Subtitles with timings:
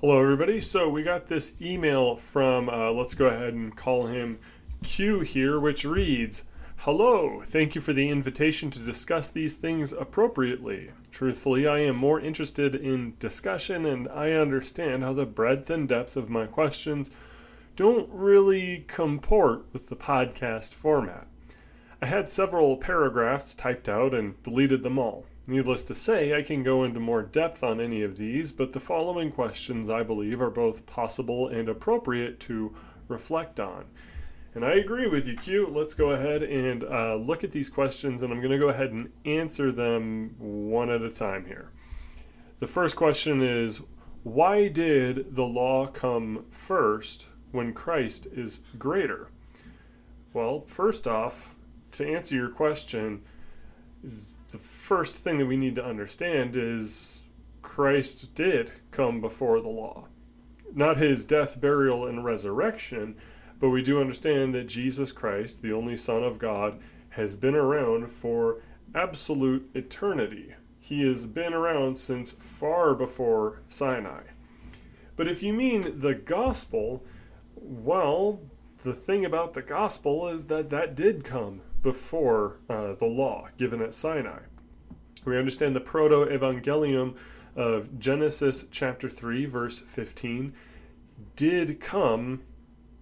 [0.00, 0.60] Hello, everybody.
[0.60, 4.38] So we got this email from, uh, let's go ahead and call him
[4.84, 6.44] Q here, which reads
[6.76, 10.92] Hello, thank you for the invitation to discuss these things appropriately.
[11.10, 16.16] Truthfully, I am more interested in discussion, and I understand how the breadth and depth
[16.16, 17.10] of my questions
[17.74, 21.26] don't really comport with the podcast format.
[22.00, 25.26] I had several paragraphs typed out and deleted them all.
[25.48, 28.80] Needless to say, I can go into more depth on any of these, but the
[28.80, 32.76] following questions I believe are both possible and appropriate to
[33.08, 33.86] reflect on.
[34.54, 35.66] And I agree with you, Q.
[35.66, 38.92] Let's go ahead and uh, look at these questions, and I'm going to go ahead
[38.92, 41.70] and answer them one at a time here.
[42.58, 43.80] The first question is
[44.24, 49.30] Why did the law come first when Christ is greater?
[50.34, 51.56] Well, first off,
[51.92, 53.22] to answer your question,
[54.88, 57.20] first thing that we need to understand is
[57.60, 60.06] Christ did come before the law.
[60.74, 63.14] Not his death, burial, and resurrection,
[63.60, 68.10] but we do understand that Jesus Christ, the only Son of God, has been around
[68.10, 68.62] for
[68.94, 70.54] absolute eternity.
[70.80, 74.22] He has been around since far before Sinai.
[75.16, 77.04] But if you mean the gospel,
[77.56, 78.40] well,
[78.84, 83.82] the thing about the gospel is that that did come before uh, the law given
[83.82, 84.44] at Sinai.
[85.28, 87.16] We understand the proto evangelium
[87.54, 90.54] of Genesis chapter 3, verse 15,
[91.36, 92.42] did come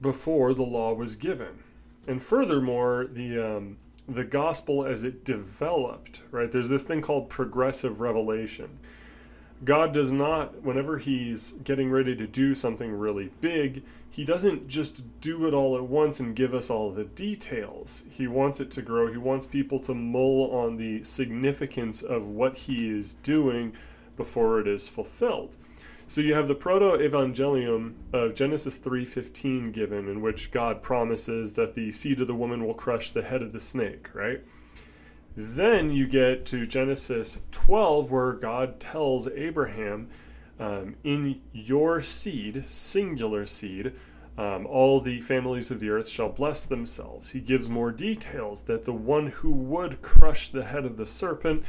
[0.01, 1.63] before the law was given.
[2.07, 6.51] And furthermore, the um, the gospel as it developed, right?
[6.51, 8.79] There's this thing called progressive revelation.
[9.65, 15.21] God does not, whenever He's getting ready to do something really big, He doesn't just
[15.21, 18.05] do it all at once and give us all the details.
[18.11, 19.11] He wants it to grow.
[19.11, 23.73] He wants people to mull on the significance of what He is doing
[24.17, 25.57] before it is fulfilled.
[26.07, 31.91] So you have the proto-evangelium of Genesis 3:15 given in which God promises that the
[31.91, 34.43] seed of the woman will crush the head of the snake, right?
[35.37, 40.09] Then you get to Genesis 12 where God tells Abraham
[40.59, 43.93] um, in your seed, singular seed,
[44.39, 47.31] um, all the families of the earth shall bless themselves.
[47.31, 51.65] He gives more details that the one who would crush the head of the serpent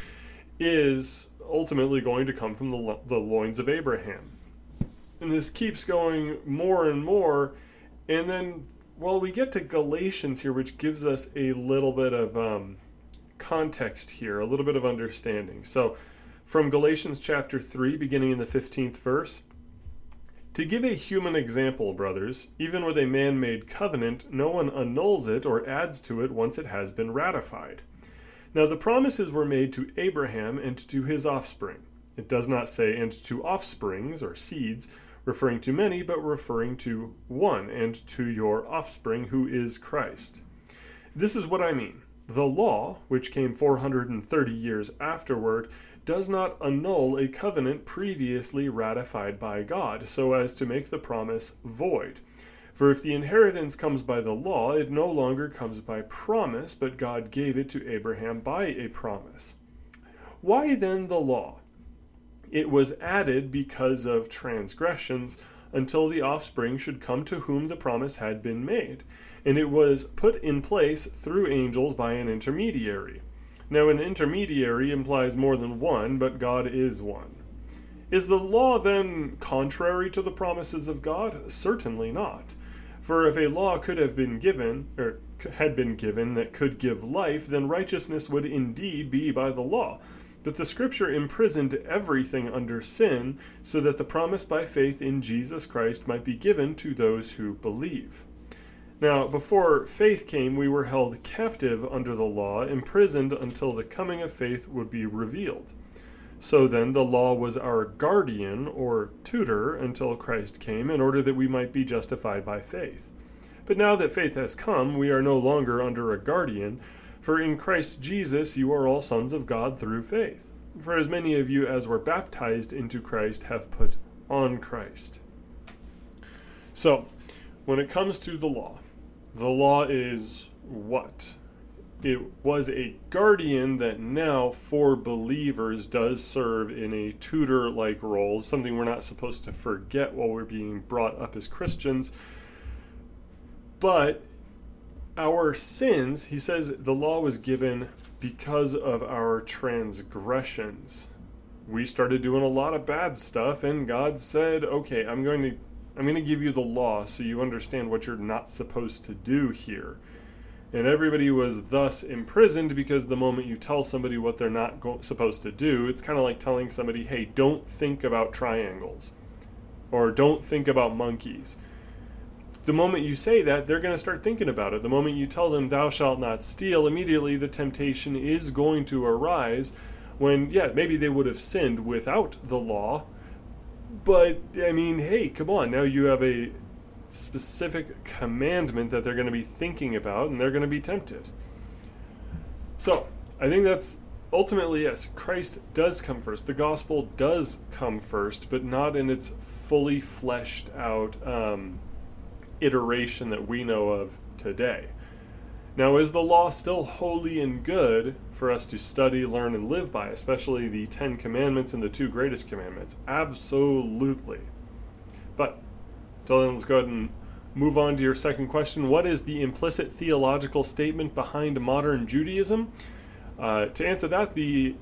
[0.60, 4.32] is ultimately going to come from the, lo- the loins of Abraham.
[5.20, 7.54] And this keeps going more and more.
[8.08, 8.68] And then,
[8.98, 12.78] well, we get to Galatians here, which gives us a little bit of um,
[13.38, 15.64] context here, a little bit of understanding.
[15.64, 15.96] So,
[16.46, 19.42] from Galatians chapter 3, beginning in the 15th verse,
[20.54, 25.28] to give a human example, brothers, even with a man made covenant, no one annuls
[25.28, 27.84] it or adds to it once it has been ratified.
[28.56, 31.84] Now the promises were made to Abraham and to his offspring.
[32.16, 34.88] It does not say, and to offsprings or seeds,
[35.26, 40.42] referring to many, but referring to one, and to your offspring, who is Christ.
[41.16, 42.02] This is what I mean.
[42.28, 45.70] The law, which came 430 years afterward,
[46.04, 51.54] does not annul a covenant previously ratified by God, so as to make the promise
[51.64, 52.20] void.
[52.74, 56.98] For if the inheritance comes by the law, it no longer comes by promise, but
[56.98, 59.56] God gave it to Abraham by a promise.
[60.42, 61.60] Why then the law?
[62.52, 65.38] It was added because of transgressions
[65.74, 69.04] until the offspring should come to whom the promise had been made,
[69.46, 73.22] and it was put in place through angels by an intermediary.
[73.70, 77.36] Now, an intermediary implies more than one, but God is one.
[78.10, 81.52] Is the law then contrary to the promises of God?
[81.52, 82.56] Certainly not.
[83.02, 85.20] For if a law could have been given, or
[85.56, 90.00] had been given, that could give life, then righteousness would indeed be by the law.
[90.48, 95.66] But the Scripture imprisoned everything under sin, so that the promise by faith in Jesus
[95.66, 98.24] Christ might be given to those who believe.
[99.02, 104.22] Now, before faith came, we were held captive under the law, imprisoned until the coming
[104.22, 105.74] of faith would be revealed.
[106.40, 111.36] So then, the law was our guardian or tutor until Christ came, in order that
[111.36, 113.12] we might be justified by faith.
[113.66, 116.80] But now that faith has come, we are no longer under a guardian,
[117.28, 120.54] for in Christ Jesus you are all sons of God through faith.
[120.80, 123.98] For as many of you as were baptized into Christ have put
[124.30, 125.20] on Christ.
[126.74, 127.06] So,
[127.66, 128.80] when it comes to the law,
[129.36, 131.36] the law is what?
[132.02, 138.42] it was a guardian that now for believers does serve in a tutor like role,
[138.42, 142.14] something we're not supposed to forget while we're being brought up as Christians.
[143.82, 144.24] But
[145.18, 151.10] our sins, he says the law was given because of our transgressions.
[151.68, 155.58] we started doing a lot of bad stuff, and God said, "Okay, I'm going to
[155.98, 159.14] I'm going to give you the law so you understand what you're not supposed to
[159.14, 159.98] do here."
[160.72, 165.00] And everybody was thus imprisoned because the moment you tell somebody what they're not go-
[165.02, 169.12] supposed to do, it's kind of like telling somebody, "Hey, don't think about triangles."
[169.92, 171.58] Or don't think about monkeys
[172.68, 174.84] the moment you say that, they're going to start thinking about it.
[174.84, 179.06] The moment you tell them, thou shalt not steal, immediately the temptation is going to
[179.06, 179.72] arise
[180.18, 183.06] when, yeah, maybe they would have sinned without the law.
[184.04, 185.72] But, I mean, hey, come on.
[185.72, 186.52] Now you have a
[187.08, 191.30] specific commandment that they're going to be thinking about and they're going to be tempted.
[192.76, 193.08] So,
[193.40, 194.00] I think that's
[194.34, 196.48] ultimately, yes, Christ does come first.
[196.48, 201.16] The gospel does come first, but not in its fully fleshed out.
[201.26, 201.80] Um,
[202.62, 204.88] iteration that we know of today.
[205.76, 209.92] Now, is the law still holy and good for us to study, learn, and live
[209.92, 212.96] by, especially the Ten Commandments and the two greatest commandments?
[213.08, 214.40] Absolutely.
[215.36, 215.62] But,
[216.22, 217.10] until then, let's go ahead and
[217.54, 218.90] move on to your second question.
[218.90, 222.72] What is the implicit theological statement behind modern Judaism?
[223.38, 224.76] Uh, to answer that, the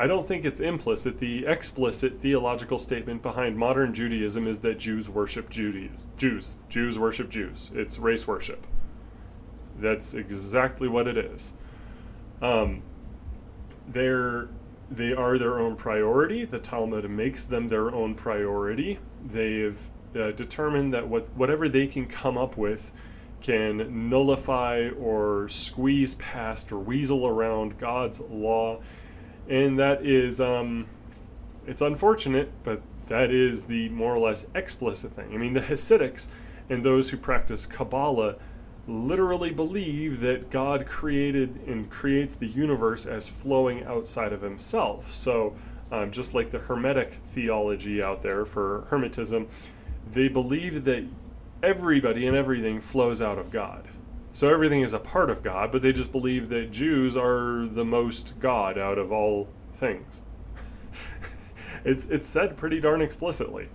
[0.00, 1.18] I don't think it's implicit.
[1.18, 6.08] The explicit theological statement behind modern Judaism is that Jews worship Judaism.
[6.16, 6.56] Jews.
[6.70, 7.70] Jews worship Jews.
[7.74, 8.66] It's race worship.
[9.78, 11.52] That's exactly what it is.
[12.40, 12.82] Um,
[13.88, 14.48] they're
[14.90, 16.46] they are their own priority.
[16.46, 18.98] The Talmud makes them their own priority.
[19.26, 19.78] They've
[20.18, 22.90] uh, determined that what whatever they can come up with
[23.42, 28.80] can nullify or squeeze past or weasel around God's law
[29.50, 30.86] and that is um,
[31.66, 35.34] it's unfortunate, but that is the more or less explicit thing.
[35.34, 36.28] I mean, the Hasidics
[36.70, 38.36] and those who practice Kabbalah
[38.86, 45.12] literally believe that God created and creates the universe as flowing outside of Himself.
[45.12, 45.56] So,
[45.90, 49.48] um, just like the Hermetic theology out there for Hermetism,
[50.12, 51.04] they believe that
[51.62, 53.84] everybody and everything flows out of God.
[54.32, 57.84] So everything is a part of God, but they just believe that Jews are the
[57.84, 60.22] most God out of all things.
[61.84, 63.68] it's it's said pretty darn explicitly.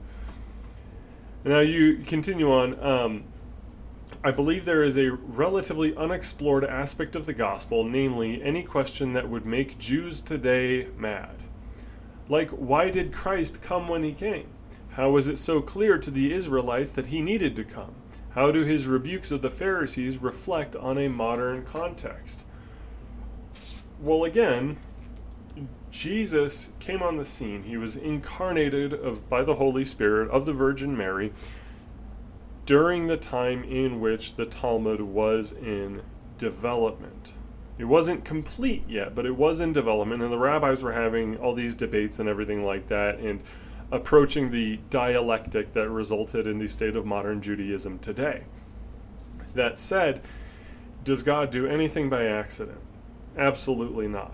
[1.44, 2.84] Now you continue on.
[2.84, 3.24] Um,
[4.24, 9.30] I believe there is a relatively unexplored aspect of the gospel, namely any question that
[9.30, 11.44] would make Jews today mad.
[12.30, 14.48] Like, why did Christ come when he came?
[14.92, 17.94] How was it so clear to the Israelites that he needed to come?
[18.36, 22.44] How do his rebukes of the Pharisees reflect on a modern context?
[24.02, 24.78] Well, again,
[25.90, 27.64] Jesus came on the scene.
[27.64, 31.32] He was incarnated of, by the Holy Spirit of the Virgin Mary
[32.66, 36.02] during the time in which the Talmud was in
[36.38, 37.32] development.
[37.78, 41.54] It wasn't complete yet, but it was in development, and the rabbis were having all
[41.54, 43.20] these debates and everything like that.
[43.20, 43.42] And
[43.92, 48.44] approaching the dialectic that resulted in the state of modern Judaism today.
[49.54, 50.22] That said,
[51.04, 52.80] does God do anything by accident?
[53.38, 54.34] Absolutely not.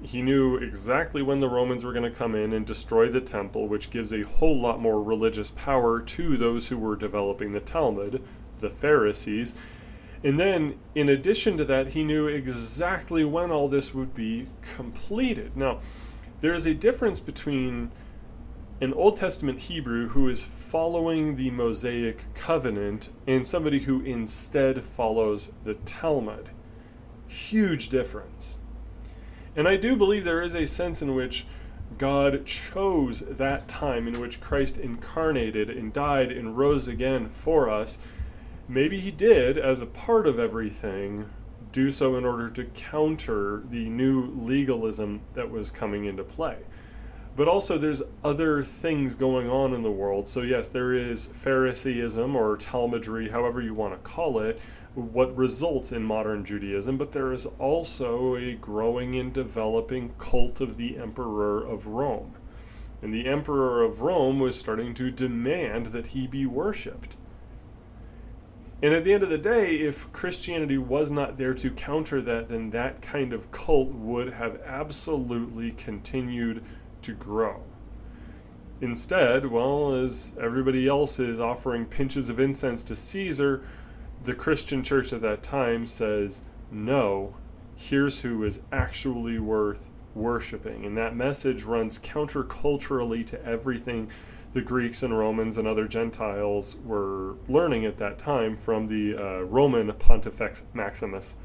[0.00, 3.68] He knew exactly when the Romans were going to come in and destroy the temple,
[3.68, 8.22] which gives a whole lot more religious power to those who were developing the Talmud,
[8.58, 9.54] the Pharisees.
[10.24, 15.56] And then, in addition to that, he knew exactly when all this would be completed.
[15.56, 15.80] Now,
[16.40, 17.90] there is a difference between
[18.82, 25.52] an Old Testament Hebrew who is following the Mosaic covenant and somebody who instead follows
[25.62, 26.50] the Talmud.
[27.28, 28.58] Huge difference.
[29.54, 31.46] And I do believe there is a sense in which
[31.96, 37.98] God chose that time in which Christ incarnated and died and rose again for us.
[38.66, 41.30] Maybe he did, as a part of everything,
[41.70, 46.58] do so in order to counter the new legalism that was coming into play
[47.34, 50.28] but also there's other things going on in the world.
[50.28, 54.60] So, yes, there is Phariseeism or Talmudry, however you want to call it,
[54.94, 60.76] what results in modern Judaism, but there is also a growing and developing cult of
[60.76, 62.34] the Emperor of Rome.
[63.00, 67.16] And the Emperor of Rome was starting to demand that he be worshipped.
[68.82, 72.48] And at the end of the day, if Christianity was not there to counter that,
[72.48, 76.64] then that kind of cult would have absolutely continued
[77.02, 77.62] to grow.
[78.80, 83.62] Instead, well, as everybody else is offering pinches of incense to Caesar,
[84.24, 87.36] the Christian church at that time says, no,
[87.76, 90.84] here's who is actually worth worshiping.
[90.84, 94.10] And that message runs counterculturally to everything
[94.52, 99.40] the Greeks and Romans and other Gentiles were learning at that time from the uh,
[99.42, 101.36] Roman Pontifex Maximus.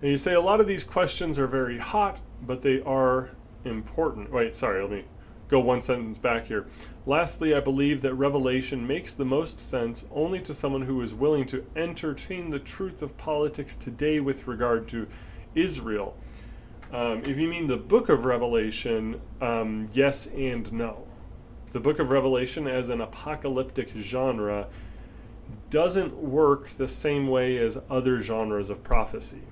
[0.00, 3.30] And you say a lot of these questions are very hot, but they are
[3.64, 4.32] important.
[4.32, 5.04] Wait, sorry, let me
[5.48, 6.66] go one sentence back here.
[7.04, 11.44] Lastly, I believe that Revelation makes the most sense only to someone who is willing
[11.46, 15.06] to entertain the truth of politics today with regard to
[15.54, 16.16] Israel.
[16.92, 21.06] Um, if you mean the book of Revelation, um, yes and no.
[21.72, 24.68] The book of Revelation, as an apocalyptic genre,
[25.70, 29.42] doesn't work the same way as other genres of prophecy.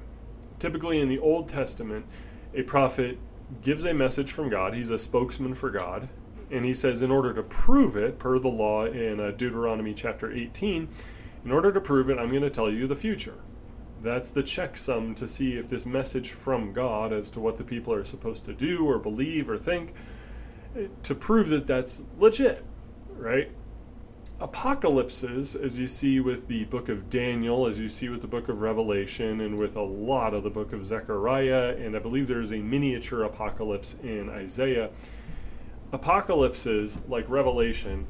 [0.59, 2.07] Typically, in the Old Testament,
[2.55, 3.19] a prophet
[3.63, 6.09] gives a message from God, he's a spokesman for God,
[6.51, 10.33] and he says, in order to prove it, per the law in uh, Deuteronomy chapter
[10.33, 10.89] 18,
[11.45, 13.37] in order to prove it, I'm going to tell you the future.
[14.03, 17.93] That's the checksum to see if this message from God as to what the people
[17.93, 19.95] are supposed to do or believe or think,
[20.77, 22.65] eh, to prove that that's legit,
[23.11, 23.51] right?
[24.41, 28.49] Apocalypses, as you see with the book of Daniel, as you see with the book
[28.49, 32.51] of Revelation, and with a lot of the book of Zechariah, and I believe there's
[32.51, 34.89] a miniature apocalypse in Isaiah.
[35.93, 38.07] Apocalypses, like Revelation,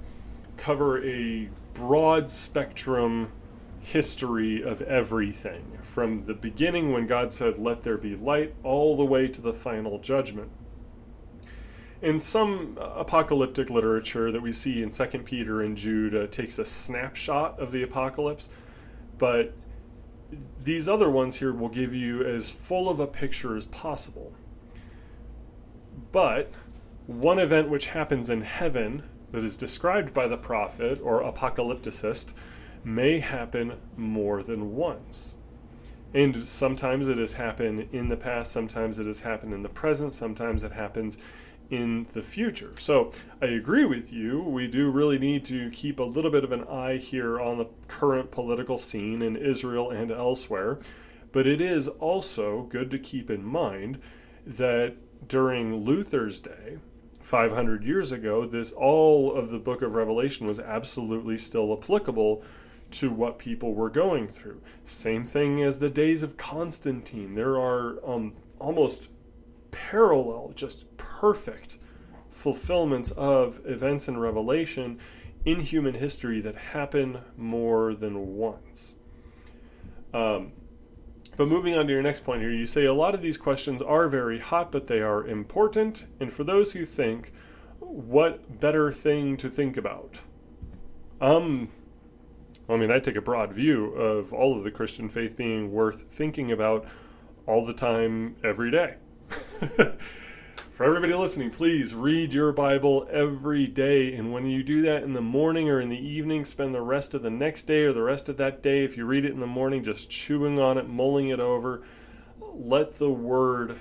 [0.57, 3.33] cover a broad spectrum
[3.81, 9.05] history of everything from the beginning when God said, Let there be light, all the
[9.05, 10.51] way to the final judgment.
[12.03, 16.65] In some apocalyptic literature that we see in 2 Peter and Jude, uh, takes a
[16.65, 18.49] snapshot of the apocalypse,
[19.19, 19.53] but
[20.63, 24.33] these other ones here will give you as full of a picture as possible.
[26.11, 26.51] But
[27.07, 29.03] one event which happens in heaven
[29.33, 32.33] that is described by the prophet or apocalypticist
[32.83, 35.35] may happen more than once.
[36.13, 40.15] And sometimes it has happened in the past, sometimes it has happened in the present,
[40.15, 41.19] sometimes it happens
[41.71, 42.73] in the future.
[42.79, 44.43] So I agree with you.
[44.43, 47.69] We do really need to keep a little bit of an eye here on the
[47.87, 50.79] current political scene in Israel and elsewhere.
[51.33, 54.01] But it is also good to keep in mind
[54.45, 54.97] that
[55.29, 56.79] during Luther's day,
[57.21, 62.43] 500 years ago, this all of the book of Revelation was absolutely still applicable
[62.93, 64.61] to what people were going through.
[64.85, 67.35] Same thing as the days of Constantine.
[67.37, 69.13] There are um, almost
[69.71, 71.77] parallel, just perfect
[72.31, 74.99] fulfillments of events in Revelation
[75.45, 78.97] in human history that happen more than once.
[80.15, 80.53] Um,
[81.37, 83.83] but moving on to your next point here, you say a lot of these questions
[83.83, 86.07] are very hot, but they are important.
[86.19, 87.33] And for those who think,
[87.79, 90.21] what better thing to think about?
[91.21, 91.69] Um,
[92.69, 96.03] I mean, I take a broad view of all of the Christian faith being worth
[96.03, 96.87] thinking about
[97.47, 98.95] all the time, every day.
[100.81, 104.15] For everybody listening, please read your Bible every day.
[104.15, 107.13] And when you do that in the morning or in the evening, spend the rest
[107.13, 109.41] of the next day or the rest of that day, if you read it in
[109.41, 111.83] the morning, just chewing on it, mulling it over.
[112.41, 113.79] Let the Word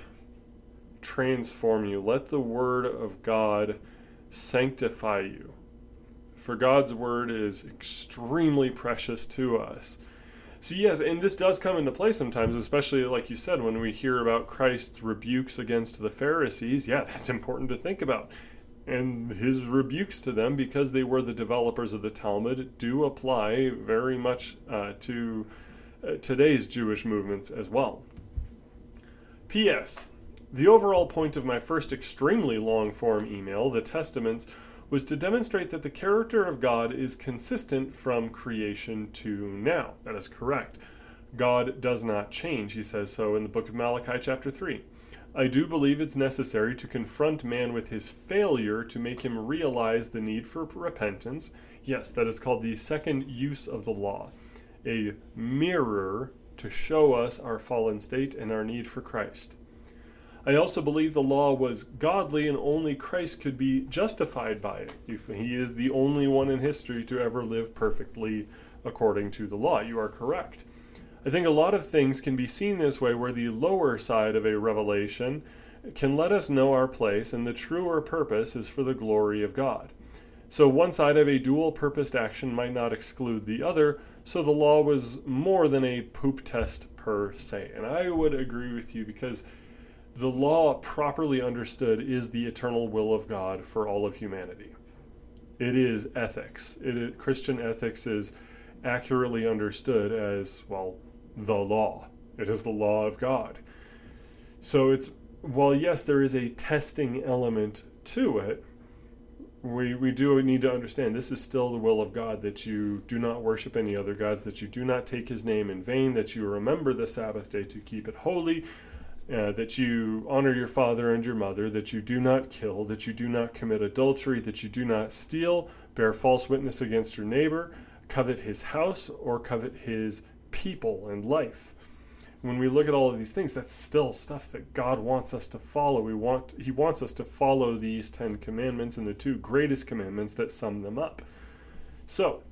[1.00, 3.80] transform you, let the Word of God
[4.28, 5.54] sanctify you
[6.40, 9.98] for God's word is extremely precious to us.
[10.62, 13.92] So, yes, and this does come into play sometimes, especially like you said, when we
[13.92, 16.86] hear about Christ's rebukes against the Pharisees.
[16.86, 18.30] Yeah, that's important to think about.
[18.86, 23.70] And his rebukes to them, because they were the developers of the Talmud, do apply
[23.70, 25.46] very much uh, to
[26.06, 28.02] uh, today's Jewish movements as well.
[29.48, 30.08] P.S.
[30.52, 34.46] The overall point of my first extremely long form email, The Testaments,
[34.90, 39.94] was to demonstrate that the character of God is consistent from creation to now.
[40.04, 40.76] That is correct.
[41.36, 42.72] God does not change.
[42.72, 44.82] He says so in the book of Malachi, chapter 3.
[45.32, 50.08] I do believe it's necessary to confront man with his failure to make him realize
[50.08, 51.52] the need for repentance.
[51.84, 54.32] Yes, that is called the second use of the law,
[54.84, 59.54] a mirror to show us our fallen state and our need for Christ.
[60.46, 64.92] I also believe the law was godly and only Christ could be justified by it.
[65.06, 68.48] He is the only one in history to ever live perfectly
[68.84, 69.80] according to the law.
[69.80, 70.64] You are correct.
[71.26, 74.34] I think a lot of things can be seen this way where the lower side
[74.34, 75.42] of a revelation
[75.94, 79.54] can let us know our place and the truer purpose is for the glory of
[79.54, 79.92] God.
[80.48, 84.50] So one side of a dual purposed action might not exclude the other, so the
[84.50, 87.72] law was more than a poop test per se.
[87.76, 89.44] And I would agree with you because
[90.16, 94.74] the law, properly understood, is the eternal will of God for all of humanity.
[95.58, 96.78] It is ethics.
[96.82, 98.32] It is, Christian ethics is
[98.84, 100.96] accurately understood as, well,
[101.36, 102.08] the law.
[102.38, 103.58] It is the law of God.
[104.60, 105.10] So it's,
[105.42, 108.64] while yes, there is a testing element to it,
[109.62, 113.02] we, we do need to understand this is still the will of God that you
[113.06, 116.14] do not worship any other gods, that you do not take his name in vain,
[116.14, 118.64] that you remember the Sabbath day to keep it holy,
[119.32, 123.06] uh, that you honor your father and your mother, that you do not kill, that
[123.06, 127.26] you do not commit adultery, that you do not steal, bear false witness against your
[127.26, 127.72] neighbor,
[128.08, 131.74] covet his house, or covet his people and life.
[132.42, 135.46] When we look at all of these things, that's still stuff that God wants us
[135.48, 136.00] to follow.
[136.00, 140.32] We want He wants us to follow these Ten Commandments and the two greatest commandments
[140.34, 141.20] that sum them up.
[142.06, 142.42] So,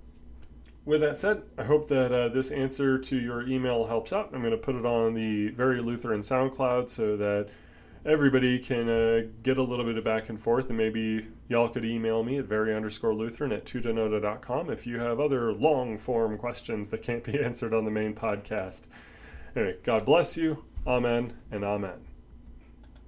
[0.89, 4.31] with that said, I hope that uh, this answer to your email helps out.
[4.33, 7.49] I'm going to put it on the Very Lutheran SoundCloud so that
[8.07, 10.69] everybody can uh, get a little bit of back and forth.
[10.69, 15.21] And maybe y'all could email me at very underscore Lutheran at tutanota.com if you have
[15.21, 18.85] other long form questions that can't be answered on the main podcast.
[19.55, 20.65] Anyway, God bless you.
[20.87, 22.08] Amen and amen.